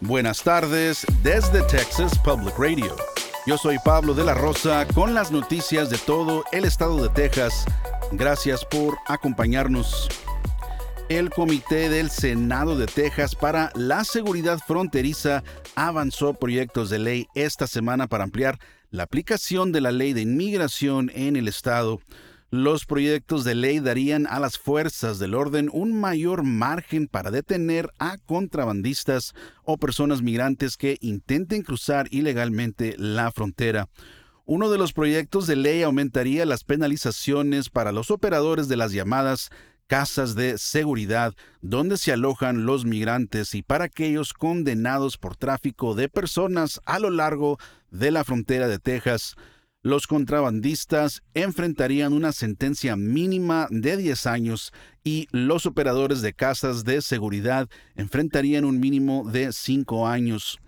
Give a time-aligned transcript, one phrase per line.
[0.00, 2.94] Buenas tardes desde Texas Public Radio.
[3.46, 7.64] Yo soy Pablo de la Rosa con las noticias de todo el estado de Texas.
[8.12, 10.08] Gracias por acompañarnos.
[11.08, 15.42] El Comité del Senado de Texas para la Seguridad Fronteriza
[15.74, 18.60] avanzó proyectos de ley esta semana para ampliar
[18.90, 22.00] la aplicación de la ley de inmigración en el estado.
[22.50, 27.90] Los proyectos de ley darían a las fuerzas del orden un mayor margen para detener
[27.98, 29.34] a contrabandistas
[29.64, 33.90] o personas migrantes que intenten cruzar ilegalmente la frontera.
[34.46, 39.50] Uno de los proyectos de ley aumentaría las penalizaciones para los operadores de las llamadas
[39.86, 46.08] casas de seguridad donde se alojan los migrantes y para aquellos condenados por tráfico de
[46.08, 47.58] personas a lo largo
[47.90, 49.36] de la frontera de Texas
[49.82, 54.72] los contrabandistas enfrentarían una sentencia mínima de 10 años
[55.04, 60.58] y los operadores de casas de seguridad enfrentarían un mínimo de 5 años.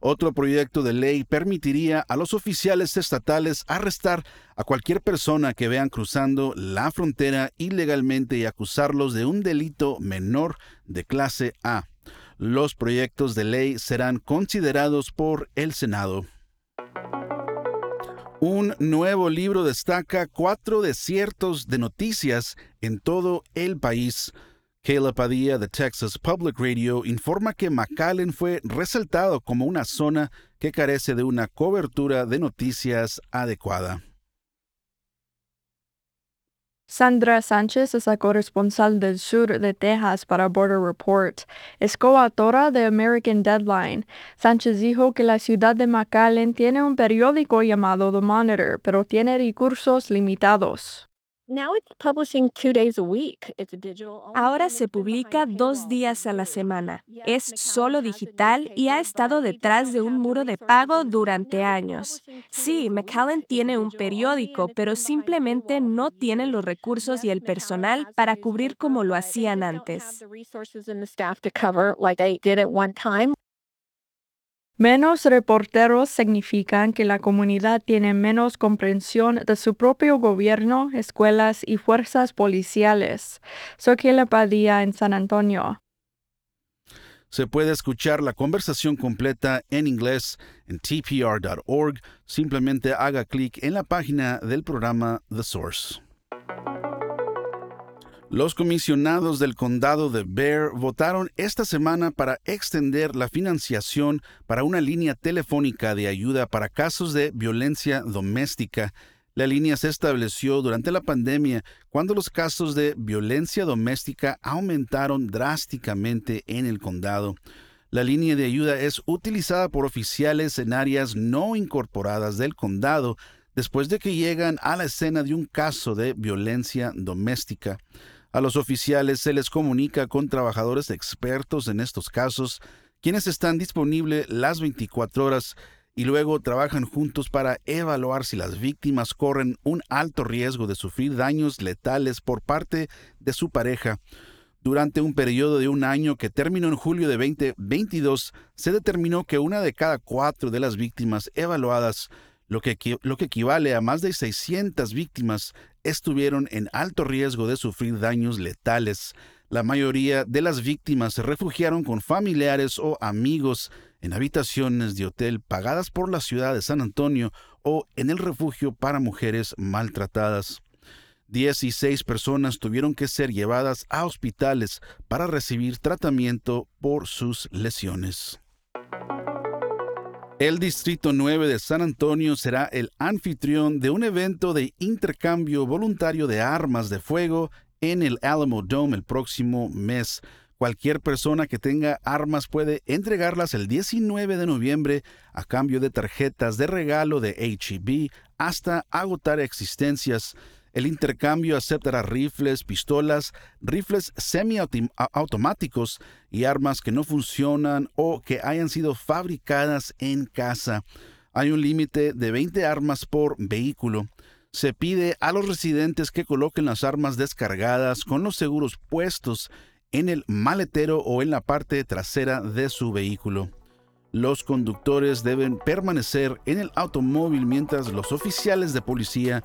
[0.00, 5.88] Otro proyecto de ley permitiría a los oficiales estatales arrestar a cualquier persona que vean
[5.88, 11.88] cruzando la frontera ilegalmente y acusarlos de un delito menor de clase A.
[12.38, 16.24] Los proyectos de ley serán considerados por el Senado.
[18.40, 24.32] Un nuevo libro destaca cuatro desiertos de noticias en todo el país.
[24.84, 30.70] Kayla Padilla de Texas Public Radio informa que McAllen fue resaltado como una zona que
[30.70, 34.04] carece de una cobertura de noticias adecuada.
[36.90, 41.42] Sandra Sánchez es la corresponsal del sur de Texas para Border Report.
[41.80, 44.06] Es coautora de American Deadline.
[44.36, 49.36] Sánchez dijo que la ciudad de McAllen tiene un periódico llamado The Monitor, pero tiene
[49.36, 51.07] recursos limitados.
[54.32, 57.04] Ahora se publica dos días a la semana.
[57.24, 62.22] Es solo digital y ha estado detrás de un muro de pago durante años.
[62.50, 68.36] Sí, McAllen tiene un periódico, pero simplemente no tiene los recursos y el personal para
[68.36, 70.24] cubrir como lo hacían antes.
[74.80, 81.78] Menos reporteros significan que la comunidad tiene menos comprensión de su propio gobierno, escuelas y
[81.78, 83.40] fuerzas policiales.
[83.76, 85.82] Soy la Padilla en San Antonio.
[87.28, 91.98] Se puede escuchar la conversación completa en inglés en tpr.org.
[92.24, 96.07] Simplemente haga clic en la página del programa The Source.
[98.30, 104.82] Los comisionados del condado de Bear votaron esta semana para extender la financiación para una
[104.82, 108.92] línea telefónica de ayuda para casos de violencia doméstica.
[109.34, 116.44] La línea se estableció durante la pandemia cuando los casos de violencia doméstica aumentaron drásticamente
[116.46, 117.34] en el condado.
[117.90, 123.16] La línea de ayuda es utilizada por oficiales en áreas no incorporadas del condado
[123.56, 127.78] después de que llegan a la escena de un caso de violencia doméstica.
[128.38, 132.60] A los oficiales se les comunica con trabajadores expertos en estos casos,
[133.00, 135.56] quienes están disponibles las 24 horas
[135.96, 141.16] y luego trabajan juntos para evaluar si las víctimas corren un alto riesgo de sufrir
[141.16, 142.88] daños letales por parte
[143.18, 143.98] de su pareja.
[144.60, 149.40] Durante un periodo de un año que terminó en julio de 2022, se determinó que
[149.40, 152.08] una de cada cuatro de las víctimas evaluadas
[152.48, 152.78] lo que,
[153.24, 155.52] equivale a más de 600 víctimas,
[155.84, 159.12] estuvieron en alto riesgo de sufrir daños letales.
[159.50, 163.70] La mayoría de las víctimas se refugiaron con familiares o amigos
[164.00, 167.32] en habitaciones de hotel pagadas por la ciudad de San Antonio
[167.62, 170.62] o en el refugio para mujeres maltratadas.
[171.26, 178.40] Dieciséis personas tuvieron que ser llevadas a hospitales para recibir tratamiento por sus lesiones.
[180.38, 186.28] El Distrito 9 de San Antonio será el anfitrión de un evento de intercambio voluntario
[186.28, 187.50] de armas de fuego
[187.80, 190.20] en el Alamo Dome el próximo mes.
[190.56, 195.02] Cualquier persona que tenga armas puede entregarlas el 19 de noviembre
[195.32, 198.08] a cambio de tarjetas de regalo de HEB
[198.38, 200.36] hasta agotar existencias.
[200.72, 205.98] El intercambio aceptará rifles, pistolas, rifles semiautomáticos
[206.30, 210.84] y armas que no funcionan o que hayan sido fabricadas en casa.
[211.32, 214.08] Hay un límite de 20 armas por vehículo.
[214.52, 219.50] Se pide a los residentes que coloquen las armas descargadas con los seguros puestos
[219.92, 223.50] en el maletero o en la parte trasera de su vehículo.
[224.10, 229.44] Los conductores deben permanecer en el automóvil mientras los oficiales de policía